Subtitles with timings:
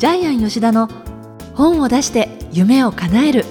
[0.00, 0.88] ジャイアン吉田の
[1.54, 3.44] 本を出して夢を叶える。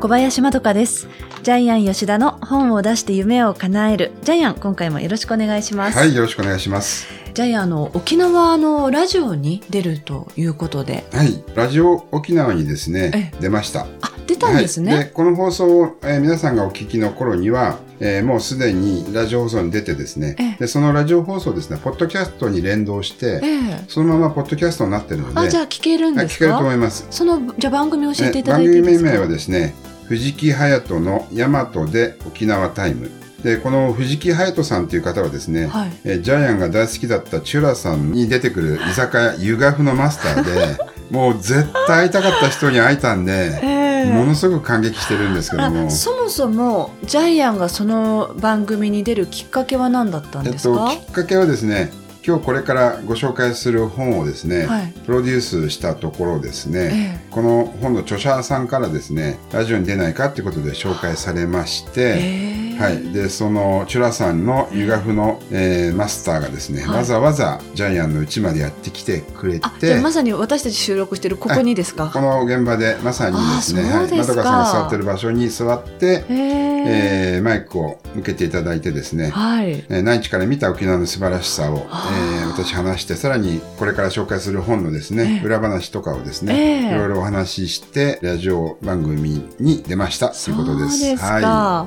[0.00, 1.06] 小林まどかです。
[1.44, 4.10] ジャイアン吉田の本を出して夢を叶える。
[4.22, 5.96] ジャイアン今回もよろしくお願いします。
[5.96, 7.06] はい、よろしくお願いします。
[7.32, 11.04] ジャイアンあの沖縄のラジオに出るということで。
[11.12, 13.86] はい、ラジオ沖縄にですね、出ました。
[14.00, 20.56] あ出たんですね、はい、でこの放送を、えー皆さんがお聞きの頃には、えーもうすでにラジオ放送に出てですね、ええ。
[20.58, 23.84] でそのラジオ放送ですね、ポッドキャストに連動して、ええ。
[23.86, 27.06] そのままポッドキャストになってるので、あじゃあ聞けるんですはい聞けるとか思います。
[27.10, 29.10] そのじゃあ番組教えていただ番いていいですか？
[29.10, 29.74] 組名はですね、
[30.08, 33.08] 藤木隼人の大和で沖縄タイム。
[33.44, 35.92] で、この藤木隼人さんという方はですね、はい。
[36.04, 40.78] えージャイアンが大好きだったチュラさんに出てくる居酒屋湯がふのマスターで、
[41.10, 45.86] もう絶対会いたかった人に会えたんで、ええものすごく感激してるんですけども。
[45.86, 51.92] あ、そもそもジャイアンがその番組に出るきっかけは何だったんえっと、ですか、きっかけはですね、
[52.24, 54.92] 今日これからご紹介する本をですね、はい。
[55.04, 66.96] プロデュースしたところですね、えこの本の著者さんからですね、ラジオに出ないかっていうことで紹介されまして、ええはい、でそのチュラさんの湯がふの、えーマスターがですね、はい。
[66.98, 72.10] わざわざジャイアンの家までやってきてくれあじゃあてまさに私たち収録してるここにですか？
[72.12, 74.24] この現場でまさにですねはい、まどか。
[74.24, 79.70] さんが座ってる場所に座って、えええーマイクを向けていただいてですね、はい。
[79.88, 82.10] えー内地から見た沖縄の素晴らしさを、あ
[82.42, 85.46] えー私話してさらにこれから紹介する本のですね、ええ。
[85.46, 86.94] 裏話とかをですね、ええ。
[86.94, 91.16] いろいろお話ししてラジオ番組に出ましたということです。
[91.16, 91.86] は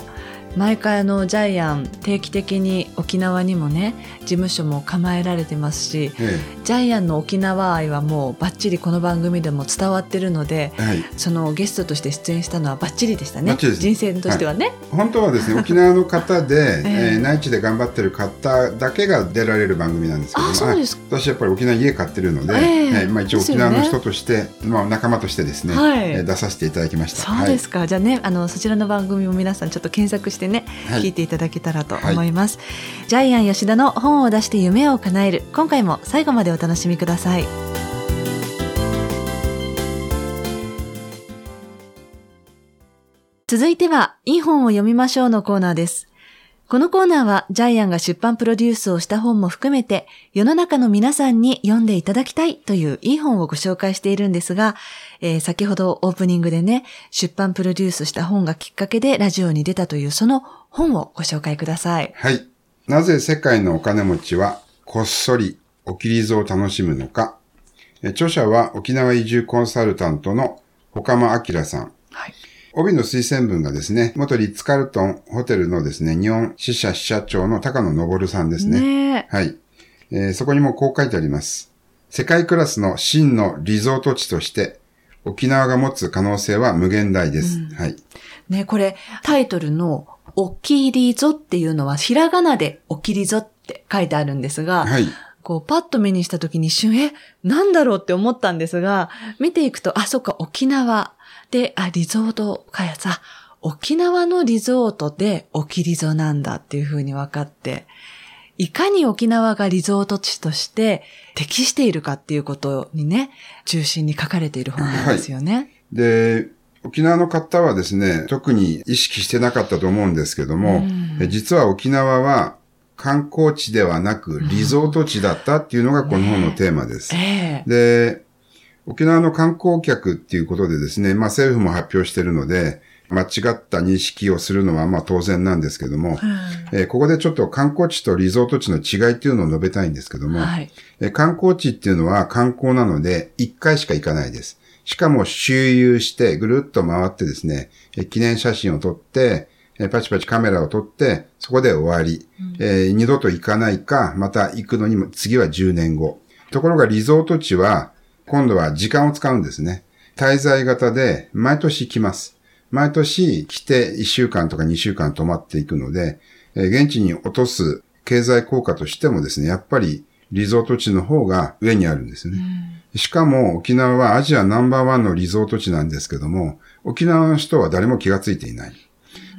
[0.56, 6.40] 毎回あのジャイアン定期的に沖縄にもね事務所も構えられてますしい、え。
[6.64, 11.06] ジャイアンの沖縄愛はもうバッチリこの番組でも伝わってるのでえはい。
[11.18, 17.10] そのゲストとして出演したのはバッチリでしたね人生としてはね、本当はですね 沖縄の方で、ええ。
[17.16, 20.54] えー内地で頑張ってる方だけが出られる番組なんですけども
[21.10, 22.94] 私やっぱり沖縄家買ってるので、ええ。
[22.94, 26.12] はいまあ、一応沖縄の人として、まあ、仲間としてですね、はい。
[26.12, 27.22] えー出させていただきました。
[27.24, 31.02] そうですか、じゃあねあのそちらの番組も皆さんちょっと検索してね、はい。
[31.02, 32.60] 聞いていただけたらと思います、
[33.08, 35.44] ジャイアン吉田の本を出して夢を叶える。
[35.54, 37.46] 今回も最後までお楽しみください。
[43.48, 46.08] 続いては、いい本を読みましょうのコーナーです。
[46.68, 54.76] このコーナーは、ジャイアンが出版プロデュースをした本も含めて、世の中の皆さんに読んでいただきたいといういい本をご紹介しているんですが、
[55.22, 62.12] えー先ほどオープニングでね、出版プロデュースした本がきっかけでラジオに出たというその本をご紹介ください。
[62.16, 62.48] はい。
[62.88, 67.38] なぜ世界のお金持ちはこっそりおきりずを楽しむのか。
[68.02, 70.64] 著者は沖縄移住コンサルタントの
[70.96, 71.95] 岡間明さん。
[72.76, 72.86] はい。
[72.86, 78.80] 帯の推薦文がですね、元リッツカルトンホテルのですね、日本支社支社長の高野昇さんですね。
[78.80, 79.36] ねえ。
[79.36, 79.56] はい、
[80.12, 81.72] えーそこにもこう書いてあります。
[82.10, 84.80] 世界クラスの真のリゾート地として、
[85.26, 87.60] 沖縄が持つ可能性は無限大です。
[87.76, 87.96] はい。
[88.48, 95.08] ね、これ、タイトルの、おきりぞっていうのは、ひらがなでおきりぞって書いてあるんですが、はい。
[95.42, 99.10] こう、パッと目にした時に一瞬、え、なんだろうって思ったんですが、
[99.40, 101.14] 見ていくと、あ、そっか、沖縄
[101.56, 103.22] で、あ、リゾート開発、あ、
[103.62, 107.88] 沖縄のリゾートでおきりぞなんだっていう風に分かって、
[108.58, 113.30] いかに沖縄がリゾート地として適しているかっていうことにね、
[113.64, 115.72] 中心に書かれている本なんですよね。
[115.94, 116.50] で、
[116.84, 122.58] 沖縄の方はですね、特に意識してなかったと思うんですけども、うんえ実は沖縄は
[122.98, 127.16] 観光地ではなくリゾート地だったっていうのがこの本のテーマです。
[127.16, 128.25] ええで、
[128.86, 136.20] 沖縄の観光客っていうことでですね、まあ政府も発表しているので、間違った認識をするのはまあ当然なんですけども、
[136.72, 140.72] えーここでちょっと観光地とリゾート地の違いっていうのを述べたいんですけども、はい。
[141.00, 144.60] えー観光地っていうのは観光なので1回しか行かないです。
[144.86, 149.48] しかも周遊してぐるっと回ってですね、えー記念写真を撮って、
[149.80, 152.28] えーパチパチカメラを撮って、そこで終わり。
[152.60, 156.20] えー二度と行かないか、また行くのにも次は10年後。
[156.52, 157.92] ところがリゾート地は、
[158.28, 159.84] 今度は時間を使うんですね。
[160.16, 162.38] 滞在型で毎年来ます。
[162.72, 166.20] 毎年来て1週間とか2週間泊まっていくので、
[166.56, 172.40] えー現地に落とす経済効果としてもですね、やっぱりリゾート地の方が上にあるんですよね。
[172.96, 178.74] しかも沖縄はアジアナンバーワンのリゾート地なんですけども、沖縄の人は誰も気がついていない。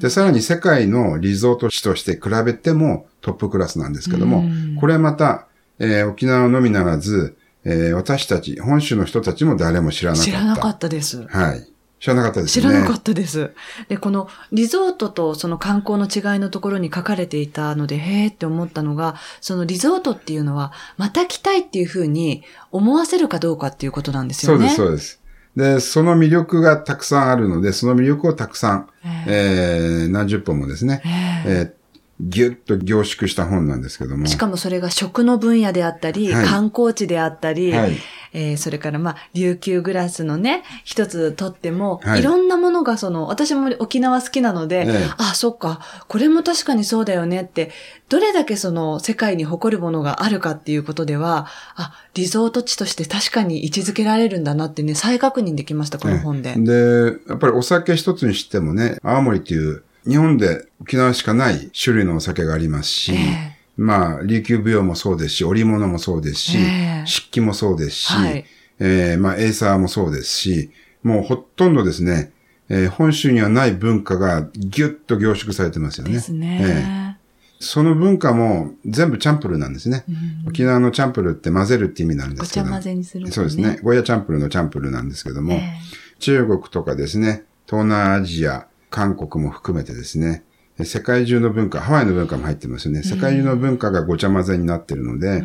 [0.01, 4.45] で、さらに世界のリゾート地として比べてもトップクラスなんですけども、
[4.79, 5.47] これまた、
[5.79, 7.37] えー沖縄のみならず、
[7.69, 10.31] えー私たち、本州の人たちも誰も知らなかった。
[10.31, 11.27] 知らなかったです。
[11.27, 11.67] はい。
[11.99, 12.71] 知らなかったですよね。
[12.71, 13.53] 知らなかったです。
[13.89, 24.69] で、このリゾートとその観光の違いのところに書かれていたので、へーって思ったのが、そのリゾートっていうのは、また来たいっていうふうに思わせるかどうかっていうことなんですよね。
[24.69, 25.27] そうです、そうです。
[25.57, 28.89] で、その魅力がたくさんあるので、その魅力をたくさん、
[29.27, 31.73] ええー、何十本もですね、えええー、
[32.19, 34.27] ぎゅっと凝縮した本なんですけども。
[34.27, 37.97] しかもそれが食の分野であったり、はい観光地であったり、はい。
[38.33, 47.71] えーそれからまあ、琉球グラスのね、一つとっても、はいい、ろんなものがその、私も沖縄好きなので、ええあ、そっか、これも確かにそうだよねって、
[48.09, 51.47] どれだけその世界に誇るものがあるかっていうことでは、
[51.77, 56.55] あ、リゾート地として確かに位置づけられるんだなってね、再確認できました、この本で。
[56.57, 68.45] で、やっぱりお酒一つにしてもね、青森っていう、日本で沖縄しかない種類のお酒がありますし、ええまあ、琉球舞踊もそうですし、織物もそうですし、ええ漆器もそうですし、はい
[68.79, 70.71] えーまあ、エイサーもそうですし、
[71.03, 72.33] もうほとんどですね、
[72.69, 76.13] えー本州にはない文化がギュッと凝縮されてますよね。
[76.13, 77.19] ですええね。
[77.59, 80.05] その文化も全部チャンプルーなんですね。
[80.09, 82.67] うん沖縄のチャンプルーって混ぜるって意味になるんでごすけど。
[82.67, 83.79] ちゃ混ぜにする、そうですね。。
[83.83, 85.75] ゴーヤチャンプルーのチャンプルーなんですけども、え
[86.19, 90.45] 中国とかですね、東南アジア、韓国も含めてですね、
[90.85, 93.03] 世界中の文化、ハワイの文化も入ってますよね。
[93.03, 95.43] 世界中の文化がごちゃ混ぜになってるので、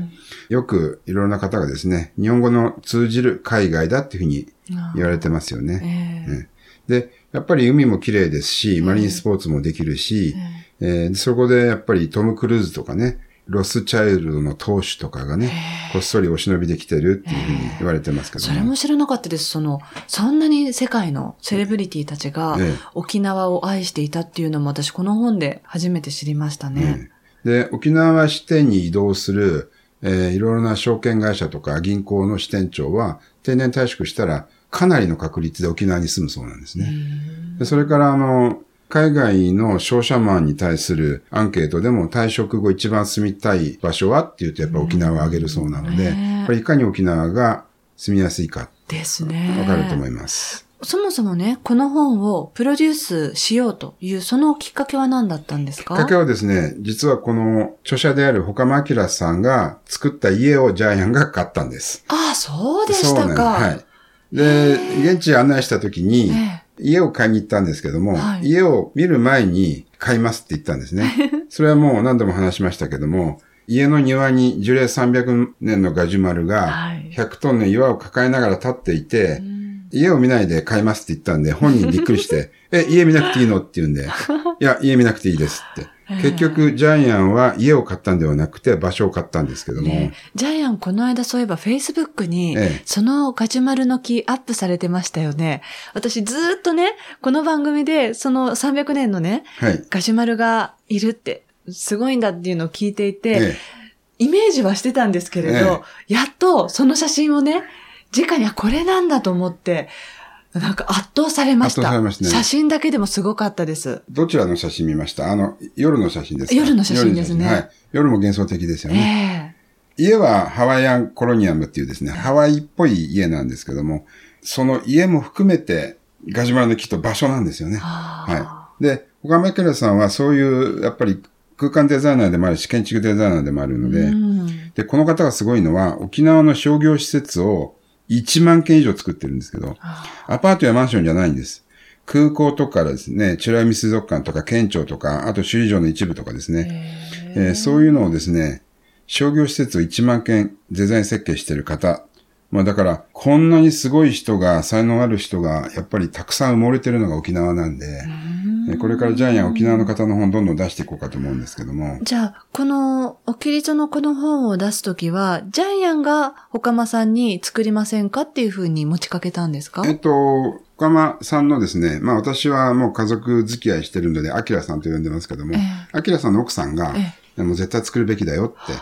[0.50, 6.20] よくいろんな方がですね、日本語の通じる海外だっていうふうにえ言われてますよね。
[6.28, 6.48] え
[6.90, 7.00] え。
[7.02, 10.36] で、やっぱり海も綺麗ですし、マリンスポーツもできるし、
[10.82, 11.08] ええ。
[11.08, 15.52] ーそこでやっぱりトム・クルーズとかね、ロスチャイルドの投手とかがね、
[15.92, 19.46] こっそりお忍びできてるっていうふうに言われてますけどそれも知らなかったです。
[19.46, 27.10] その、そんなに世界のセレブリティたちがええ沖縄を愛していたっていうのも私この本で初めて知りましたね。
[27.44, 29.72] で、沖縄支店に移動する、
[30.02, 36.92] えーいろいろな証券会社とか銀行の支店長は定年退職したらかなりの確率で沖縄に住むそうなんですね。
[37.60, 38.62] でそれから、あの、
[38.92, 47.66] 海外の商社マンに対するアンケートでも退職後一番住みたい場所はっていうとやっぱ沖縄を挙げるそうなので、うんねえやっぱりいかに沖縄が
[47.98, 49.58] 住みやすいかですね。
[49.60, 50.66] わかると思います。
[50.84, 55.96] そもそもね、この本をプロデュースしようという、そのきっかけは何だったんですか？
[55.96, 62.04] きっかけはですね、実はこの著者である岡間明さんが作った家をジャイアンが買ったんです。
[62.08, 63.50] ああ、そうでしそうなんですたか。
[63.52, 63.86] はい。
[64.34, 64.80] で、
[65.14, 68.48] 現地へ案内した時に、え家を買いに行ったんですけども、はい。
[68.48, 71.14] 家を見る前に買いますって言ったんですね。
[71.50, 77.14] それはもう何度も話しましたけども、家の庭に樹齢300年のガジュマルはがい。
[77.16, 79.61] 100トンの岩を抱えながら立っていて、うん
[79.92, 83.60] 家を見ないで買いますって言ったんで、本人びっくりして、 え、家見なくていいの？
[83.60, 84.04] って言うんで、
[84.60, 85.90] いや、家見なくていいですって。
[86.22, 95.62] 結局、ジャイアンは家を買ったんではなくて、場所を買ったんですけども、ねジャイアンこの間そういえば Facebook にええ、そのガジュマルの木アップされてましたよね。
[95.94, 96.92] 私ずーっとね、
[97.22, 99.84] この番組でその300年のね、はい。
[99.90, 103.58] ガジュマルがいるって、すごいんだっていうのを聞いていて、え
[104.22, 107.64] イメージはしてたんですけれど、やっとその写真をね、
[108.16, 109.90] 直にあこれなんだと思って、
[110.54, 111.82] なんか圧倒されました。
[111.82, 114.02] 圧倒されましたね写真だけでもすごかったです。
[114.10, 115.32] どちらの写真見ました？
[115.32, 116.56] あの、夜の写真ですか？
[116.56, 117.70] 夜の写真ですねはい。
[117.94, 119.56] 夜も幻想的ですよね。
[119.98, 124.06] え家はハワイアンコロニアムっていうですね、ハワイっぽい家なんですけども、
[124.42, 125.98] その家も含めて
[126.30, 127.78] ガジュマルの木と場所なんですよね。
[127.78, 128.84] はい。
[128.84, 131.22] で、岡間明さんはそういう、やっぱり
[131.58, 137.76] 空間デザイナーでもあるし、建築デザイナーでもあるので、うんで、この方がすごいのは、沖縄の商業施設を
[138.12, 139.78] 1万件以上作ってるんですけど、
[140.28, 141.66] アパートやマンションじゃないんです。
[142.06, 146.94] 空港とかですね、美ら海水族館とか県庁とか、あと首里城の一部とかですね、
[147.36, 148.64] えーそういうのをですね、
[149.08, 152.04] 商業施設を1万件デザイン設計してる方。
[152.50, 169.84] まあだから、こんなにすごい人が、才能ある人が、やっぱりたくさん埋もれてるのが沖縄なんで、えーこれからジャイアン沖縄の方の本どんどん出していこうかと思うんですけども、じゃあ、この、おきりぞのこの本を出すときは、ジャイアンが岡間さんに作りませんかっていうふうに持ちかけたんですか？
[169.86, 175.58] えっと、岡間さんのですね、まあ私はもう家族付き合いしてるので、アキラさんと呼んでますけどもえ、
[175.92, 176.94] アキラさんの奥さんが
[177.38, 178.74] え、もう絶対作るべきだよって、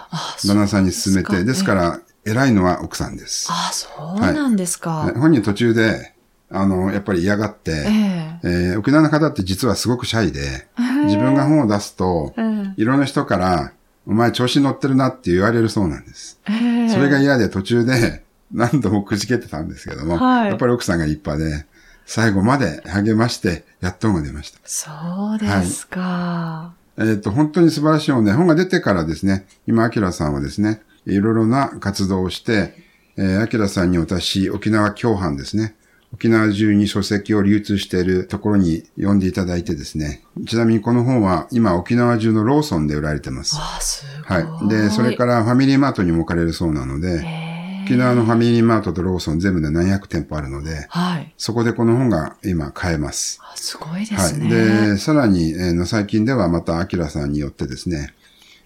[0.47, 3.47] 旦那さんに勧めて、ですから、偉いのは奥さんです。
[3.49, 5.11] あ、そうなんですか。
[5.11, 6.13] ね本人途中で、
[6.51, 8.39] あの、やっぱり嫌がって、ええ。
[8.43, 10.67] えー沖縄の方って実はすごくシャイで、
[11.05, 12.73] 自分が本を出すと、うん。
[12.77, 13.73] いろんな人から、
[14.07, 16.39] お前調子に乗ってるなって言われるそうなんです。
[16.47, 20.47] ええそれが嫌で途中で 何度もくじけてたんですけども、はい。
[20.47, 21.65] やっぱり奥さんが立派で、
[22.05, 24.59] 最後まで励まして、やっと本が出ました。
[24.65, 26.73] そうですか。
[26.97, 32.73] えっ、と、本当に素晴らしい本で、本が出てからですね、今、アキラさんはですね、いろいろな活動をして、
[33.15, 35.75] えー、アキラさんに私、沖縄共犯ですね、
[36.13, 40.23] 沖縄中に書籍を流通しているところに読んでいただいてですね。
[40.47, 43.55] ちなみにこの本は今沖縄中のローソンで売られてます。
[43.59, 44.43] ああ、すごい。
[44.43, 44.69] はい。
[44.69, 47.23] で、それからファミリーマートにも置かれるそうなので、
[47.85, 51.33] 沖縄のファミリーマートとローソン全部で何百店舗あるので、はい。
[51.37, 53.39] そこでこの本が今買えます。
[53.41, 54.29] あすごいではい。
[54.29, 54.49] すね。
[54.49, 58.13] で、さらに、えーの最近ではまた、アキラさんによってですね、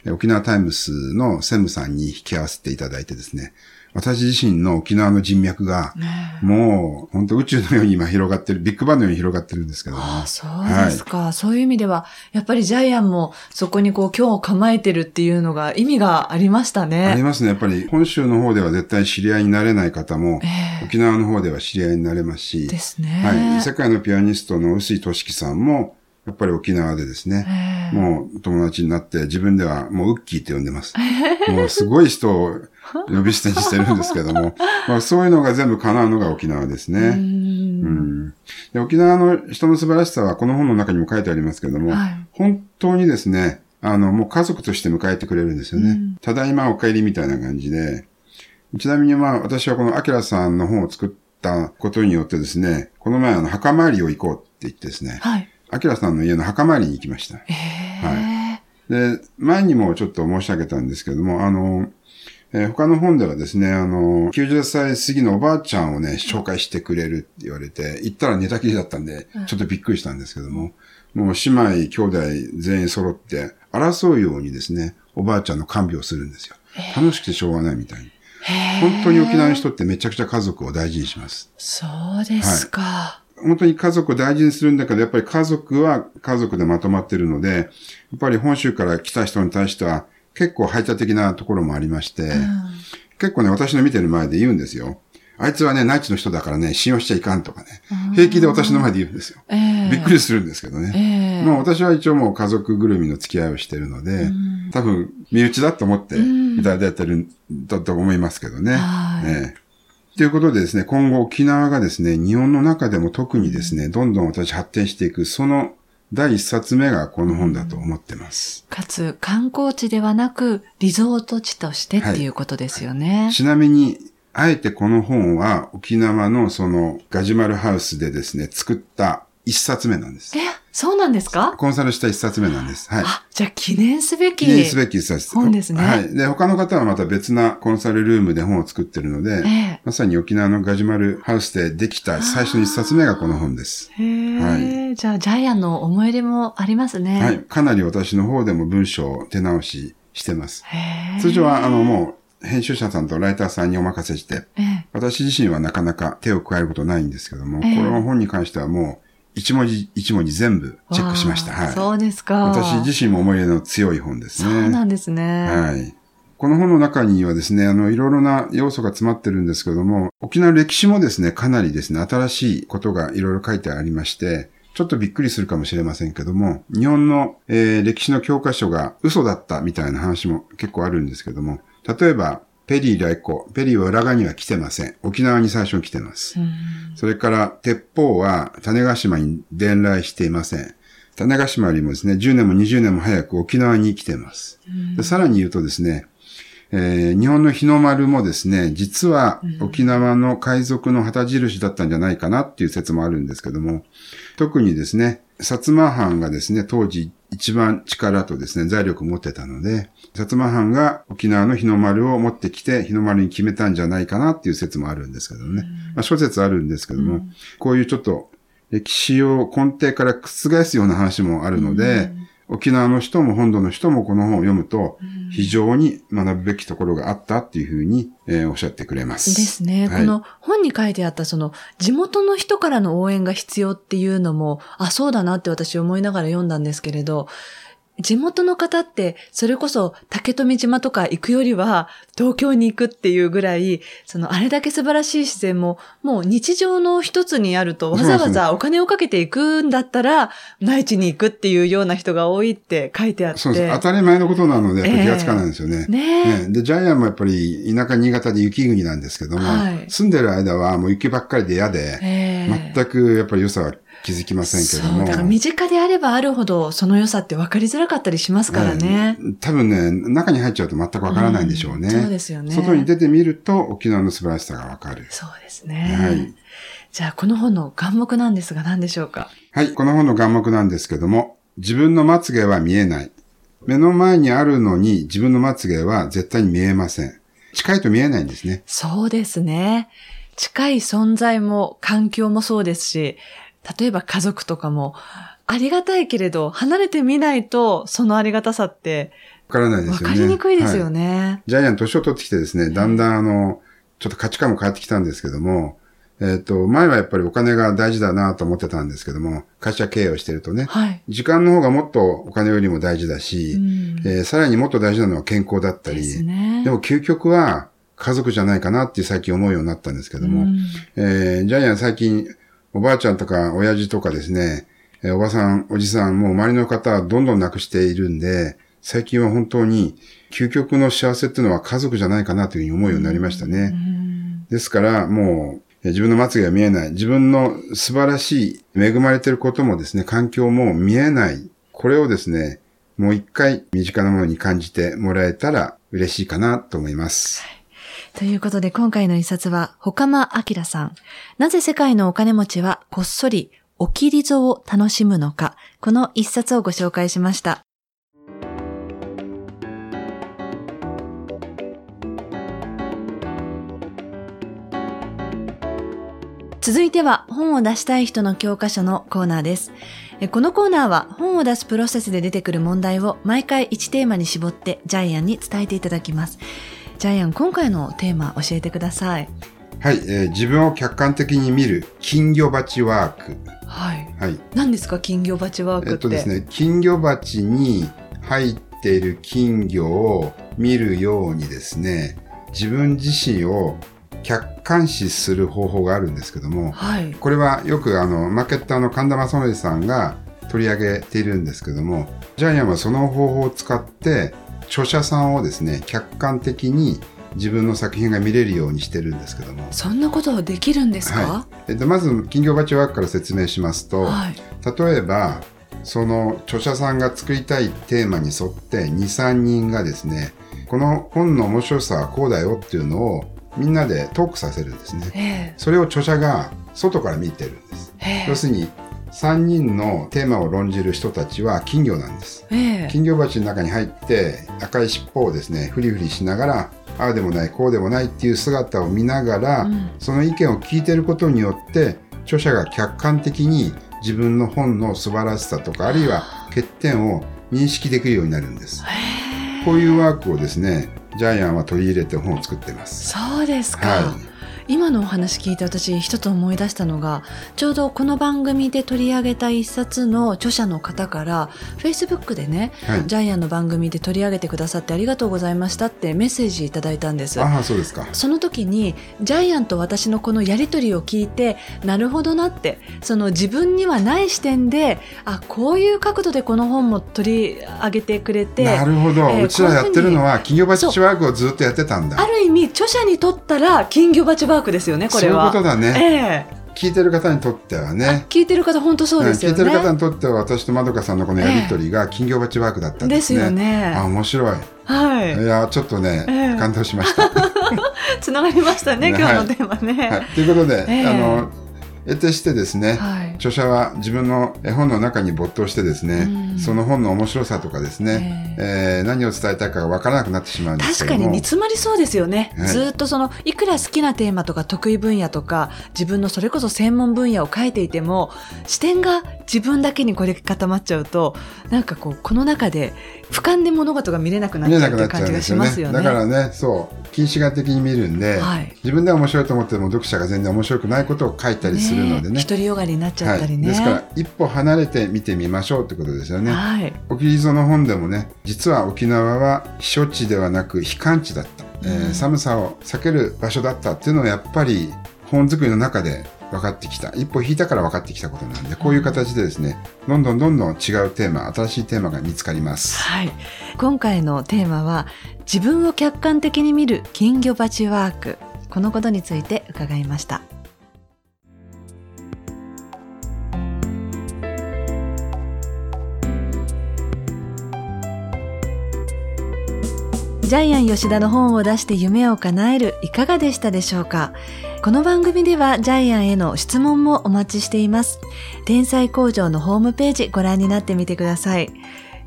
[0.05, 3.53] えー沖縄タイムスの専務さんに引き合わせていただいてですね、
[3.93, 5.93] 私自身の沖縄の人脈が、
[6.41, 10.01] もう、本当宇宙のように今広がってる、ビッグバンのように広がってるんですけども。
[10.03, 17.23] ああ、そうですか、そういう意味では、やっぱりジャイアンもそこにこう今日を構えてるっていうのが意味がありましたありね。
[17.23, 17.49] ますね。
[17.49, 20.47] やっぱり本州の方では絶対知り合いになれない方も、え
[20.81, 23.21] え沖縄の方では知り合いになれますし、ですね。
[23.23, 23.61] はい。
[23.61, 30.95] 世界のピアニストの臼井俊樹さんも、やっぱり沖縄でですね、ええもう友達になって自分ではもうウッキーって呼んでます。
[31.49, 32.59] もうすごい人を
[33.07, 34.55] 呼び捨てにしてるんですけども、
[34.87, 37.09] まあそういうのが全部叶うのが沖縄ですうね。
[37.09, 38.33] うんん
[38.73, 45.91] で沖縄の人の素晴らしさはこの本の中にも書いてありますけども、はい本当にですね、あの、もう家族として迎えてくれるんですよね。
[45.91, 48.05] うんただいまお帰りみたいな感じで、
[48.79, 51.09] ちなみにまあ私はこのアキラさんの本を作っ
[51.41, 55.49] たことによってですね、この前あの墓参りを行こうって言ってですね、はい。
[55.73, 57.37] アキラさんの家の墓参りに行きました。
[57.37, 57.43] え
[58.89, 61.89] えで、前にもちょっと申し上げたんですけども、あの、
[62.51, 70.71] えー他の本ではですね、あの、90歳過ぎのおばあちゃんをね、紹介してくれるって言われて、行ったら寝たきりだったんで、ちょっとびっくりしたんですけども、
[71.15, 72.19] もう姉妹、兄弟
[72.59, 76.55] 全員揃って、争うようにですね、おばあちゃんの看病をするんですよ。
[76.95, 78.11] 楽しくてしょうがないみたいに。
[78.81, 81.51] 本当に沖縄の人ってめちゃくちゃ家族を大事にします。
[81.57, 81.87] そ
[82.21, 83.22] うですか。
[83.43, 87.67] 本当に家族を大事にするんだけど、やっぱり家族は家族でまとまってるので、やっ
[88.19, 92.31] ぱり本州から来た人に対しては結構排他的なところもありまして、
[93.19, 94.99] 結構ね、私の見てる前で言うんですよ。
[95.37, 97.81] あいつはね、内地の人だからね、信用しちゃいかんとかね。
[98.15, 99.41] 平気で私の前で言うんですよ。
[99.49, 99.57] え
[99.87, 100.91] えびっくりするんですけどね。
[100.95, 104.31] ええまあ私は一応もう家族ぐるみの付き合いをしてるので、
[104.71, 108.73] 多分身内だと思っていただいてるんだと思いますけどね。
[108.73, 109.62] はいええ
[110.15, 115.73] ということでですね、今後沖縄がですね、日本の中でも特にですね、どんどん私発展していく、その
[116.13, 118.65] 第一冊目がこの本だと思ってます。
[118.69, 123.31] かつ観光地ではなくリゾート地としてっていうことですよね。
[123.33, 123.97] ちなみに、
[124.33, 130.37] あえてこの本は沖縄のそのガジュマルハウスでですね、作った一冊目なんです。
[130.37, 131.53] え、そうなんですか？
[131.57, 132.89] コンサルした一冊目なんです。
[132.89, 133.03] はい。
[133.05, 134.45] あ、じゃあ記念すべき。
[134.45, 135.35] 記念すべき一冊。
[135.35, 136.13] 本ですねはい。
[136.13, 143.91] で、他の方はまた別なコンサルルームで本を作ってるので、ええまさに沖縄のガジュマルハウスでできた最初の一冊目がこの本です。
[143.91, 144.39] へえ、
[144.89, 147.21] はじゃあジャイアンの思い入れもありますね。
[147.21, 147.39] はい。
[147.39, 150.63] かなり私の方でも文章を手直ししてます。
[150.67, 159.02] へえ通常は、あの、もう、編集者さんとライターさんにお任せして、ええ私自身はなかなか手を加えることないんですけども、ええこの本に関してはもう、
[159.35, 161.53] 一文字一文字全部チェックしました。
[161.53, 161.73] はい。
[161.73, 162.45] そうですか。
[162.45, 164.49] 私自身も思い入れの強い本ですね。
[164.49, 165.47] そうなんですね。
[165.47, 165.95] はい。
[166.37, 183.49] この本の中にはですね、あの、いろいろな要素が詰まってるんですけども、沖縄の歴史もですね、かなりですね、新しいことがいろいろ書いてありまして、ちょっとびっくりするかもしれませんけども、日本の、えー歴史の教科書が嘘だったみたいな話も結構あるんですけども、例えば、ペリー来航。
[183.53, 184.95] ペリーは浦賀には来てません。
[185.03, 186.35] 沖縄に最初に来てます。
[186.95, 190.73] それから、鉄砲は種子島に伝来していません。
[191.15, 194.59] 種子島よりもですね、10年も20年も早く沖縄に来てます。
[194.95, 196.05] でさらに言うとですね、
[196.71, 203.83] えー日本の日の丸もですね、実は沖縄の海賊の旗印だったんじゃないかなっていう説もあるんですけども、
[204.37, 215.63] 特にですね、薩摩藩がですね、当時一番力とですね、財力を持ってたので、薩摩藩が沖縄の日の丸を持ってきて、日の丸に決めたんじゃないかなっていう説もあるんですけどね。
[215.95, 217.27] まあ諸説あるんですけども、
[217.59, 218.31] こういうちょっと
[218.69, 222.11] 歴史を根底から覆すような話もあるので、
[222.47, 224.99] 沖縄の人も本土の人もこの本を読むと、
[225.31, 229.35] 非常に学ぶべきところがあったっていうふうに、えーおっしゃってくれます。
[229.35, 229.87] ですね。
[229.87, 237.27] はいこの本に書いてあったその地元の人からの応援が必要っていうのも、あ、そうだなって私思いながら読んだんですけれど、
[237.99, 253.39] 地元の方って、それこそ竹富島とか行くよりは東京に行くっていうぐらい、そのあれだけ素晴らしい自然も、もう日常の一つにあるとわざわざお金をかけていくんだったら、内地に行くっていうような人が多いって書いてあって。
[253.39, 253.75] そうです。
[253.75, 255.85] 当たり前のことなので、やっぱり気がつかないんですよね。
[255.87, 263.73] ねえねで、ジャイアンもやっぱり田舎新潟で雪国なんですけども、はい住んでる間はもう雪ばっかりで嫌で、ええ全くやっぱり良さは
[264.03, 264.99] 気づきませんけども。
[264.99, 269.17] そう、だから身近であればあるほど、その良さって分かりづらかったりしますからね。
[269.19, 271.87] ええ多分ね、中に入っちゃうと全くわからないんでしょうね。
[271.87, 275.05] うんそうですよね外に出てみると沖縄の素晴らしさがわかる。
[275.09, 275.97] そうですね。
[275.99, 276.33] はい
[276.91, 279.31] じゃあ、この本の眼目なんですが何でしょうか？
[279.49, 283.11] はい、この本の眼目なんですけども、自分のまつげは見えない。
[283.65, 287.19] 目の前にあるのに自分のまつげは絶対に見えません。
[287.53, 288.61] 近いと見えないんですね。
[288.67, 289.89] そうですね。
[290.35, 293.17] 近い存在も環境もそうですし、
[293.79, 294.93] 例えば家族とかも、
[295.45, 299.11] ありがたいけれど、離れてみないと、そのありがたさって、
[299.47, 300.15] わからないでわすよね。
[300.15, 301.43] かりにくいですよはいね。
[301.47, 303.61] ジャイアン年を取ってきてですね、だんだんあの、
[303.99, 305.77] ちょっと価値観も変わってきたんですけども、
[306.21, 311.01] えっ、と、前はやっぱりお金が大事だなと思ってたんですけども、会社経営をしてるとね、はい。
[311.09, 316.61] 時間の方がもっとお金よりも大事だし、うんえーさらにもっと大事なのは健康だったり、ですね。
[316.63, 320.57] でも究極は家族じゃないかなって最近思うようになったんですけども、うん
[320.95, 322.27] えージャイアン最近
[322.73, 324.67] おばあちゃんとか親父とかですね、
[325.03, 329.95] えーおばさん、おじさん、もう周りの方はどんどん亡くしているんで、最近は本当に
[330.31, 333.71] 究極の幸せっていうのは家族じゃないかなというふうに思うようになりましたね。
[333.73, 341.49] うんですからもうえー自分のまつげが見えない、自分の素晴らしい恵まれていることもですね、環境も見えない。
[341.71, 342.59] これをですね、
[342.97, 347.43] もう一回身近なものに感じてもらえたら嬉しいかなと思います。
[348.15, 350.95] ということで今回の一冊は、ほかまあきらさん。
[351.39, 355.55] なぜ世界のお金持ちはこっそりおきりぞを楽しむのか。
[355.81, 357.65] この一冊をご紹介しました。
[366.61, 369.71] 続いては本を出したい人の教科書のコーナーです。
[370.31, 376.37] このコーナーは本を出すプロセスで出てくる問題を毎回1テーマに絞ってジャイアンに伝えていただきます。
[377.03, 379.27] ジャイアン、今回のテーマ教えてください。
[379.81, 383.35] はい、えー自分を客観的に見る金魚鉢ワーク。
[383.67, 384.15] はい。
[384.17, 384.39] はい。
[384.55, 385.91] 何ですか金魚鉢ワークって？
[385.91, 387.89] えっとですね、金魚鉢に
[388.21, 392.15] 入っている金魚を見るようにですね、
[392.53, 393.75] 自分自身を
[394.23, 397.11] 客観視する方法があるんですけども、はい。
[397.15, 400.15] これはよくあの、マーケッターの神田正則さんが
[400.47, 402.07] 取り上げているんですけども、
[402.37, 404.33] ジャイアンはその方法を使って、
[404.67, 406.99] 著者さんをですね、客観的に
[407.35, 411.19] 自分の作品が見れるようにしてるんですけども、そんなことできるんですか？
[411.19, 414.35] はえっと、まず金魚鉢ワークから説明しますと、はい。
[414.77, 415.41] 例えば
[415.83, 420.33] その著者さんが作りたいテーマに沿って23人がですね
[420.67, 423.25] この本の面白さはこうだよっていうのを
[423.57, 425.11] みんなでトークさせるんですね。
[425.15, 425.53] え。
[425.57, 427.93] それを著者が外から見てるんです。
[427.99, 428.25] ええ。
[428.29, 428.67] 要するに
[429.13, 432.45] 3人のテーマを論じる人たちは金魚なんです。
[432.51, 432.59] ええ。
[432.85, 439.91] え金魚鉢の中に入って赤い尻尾をですねフリフリしながらああでもないこうでもないっていう姿を見ながら、うん。
[439.99, 448.83] その意見を聞いてることによって著者が客観的に自分の本の素晴らしさとかあるいは欠点を認識できるようになるんです。
[449.63, 453.11] こういうワークをですねジャイアンは取り入れて本を作ってます。
[453.11, 453.87] そうですか。
[453.87, 454.15] は
[454.67, 457.23] 今のお話聞いて私一つ思い出したのが
[457.55, 467.41] ちょうどこの番組で取り上げた一冊の著者の方から Facebook でねい、はい、ジャイアンの番組で取り上げてくださってありがとうございましたってメッセージいただいたんです。
[467.41, 468.07] ああそうですか。
[468.13, 482.19] その時にジャイアンと私のこのやりとりを聞いてなるほどなってその自分にはない視点であこういう角度でこの本も取り上げてくれてなるほど、えーうちらやってるのは金魚鉢ワークをずっとやってたんだ。
[482.19, 485.51] ある意味著者にとったら金魚鉢ワークですよねこれは。
[485.51, 489.57] そういうことだね、ええ聞いてる方にとってはね聞いてる方本当そうですよね。
[489.57, 493.43] 聞いてる方にとっては私とまどかさんのこのやりとりが金魚鉢ワークだったんでですすね。
[493.43, 493.93] よね。
[493.95, 494.55] あ面白い。
[494.85, 497.29] はいいやちょっとね、ええ感動しました。
[498.21, 500.09] つながりましたねね今日のテーマね。
[500.09, 501.49] はい、ということで、ええあの
[502.05, 503.35] 得てしてですね、はい。
[503.35, 506.59] 著者は自分の絵本の中に没頭してですね、うん。
[506.59, 518.31] その本の面白さとかですね、えー何を伝えたいかがわからなくなってしまうんですけ確かに煮詰まりそうですよね、はいずーっとそのいくら好きなテーマとか得意分野とか自分のそれこそ専門分野を書いていても
[518.65, 521.35] 視点が自分だけにこれ固まっちゃうと
[521.69, 522.93] なんかこうこの中で
[523.31, 525.93] 俯瞰で物事が見れなくなっ見ちゃえなくなっちゃうって感じがしますよね。
[525.95, 527.07] だからねそう。
[527.13, 528.71] 近視眼的に見るんで、はい。
[528.83, 533.69] 自分では面白いと思っても読者が全然面白くないことを書いたりするのでね独りよがりになっちゃったりね。
[533.69, 536.51] はい、ですから一歩離れて見てみましょうってことですよね。
[536.51, 544.93] はい沖磯の本でもね実は沖縄は避暑地ではなく避寒地だった、えーうん寒さを避ける場所だったっていうのはやっぱり
[545.25, 549.75] 本作りの中で分かってきた一歩引いたから分かってきたことなんでこういう形でですね
[550.07, 550.77] どんどんどんどん違う
[551.09, 553.01] テーマ新しいテーマが見つかります。
[553.01, 553.31] はい。
[553.77, 555.07] 今回のテーマは
[555.51, 558.37] 自分を客観的に見る金魚鉢ワーク。
[558.69, 560.41] このことについて伺いました。
[570.53, 574.33] ジャイアン吉田の本を出して夢を叶えるいかがでしたでしょうか？
[574.83, 578.19] この番組ではジャイアンへの質問もお待ちしています。
[578.65, 581.71] 天才工場のホームページご覧になってみてください。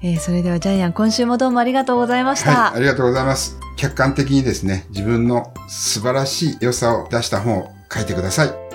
[0.02, 2.50] えーそれではジャイアン、今週もどうもありがとうございました。
[2.50, 3.60] はい、ありがとうございます。
[3.76, 8.65] 客観的にですね、自分の素晴らしい良さを出した本を書いてください。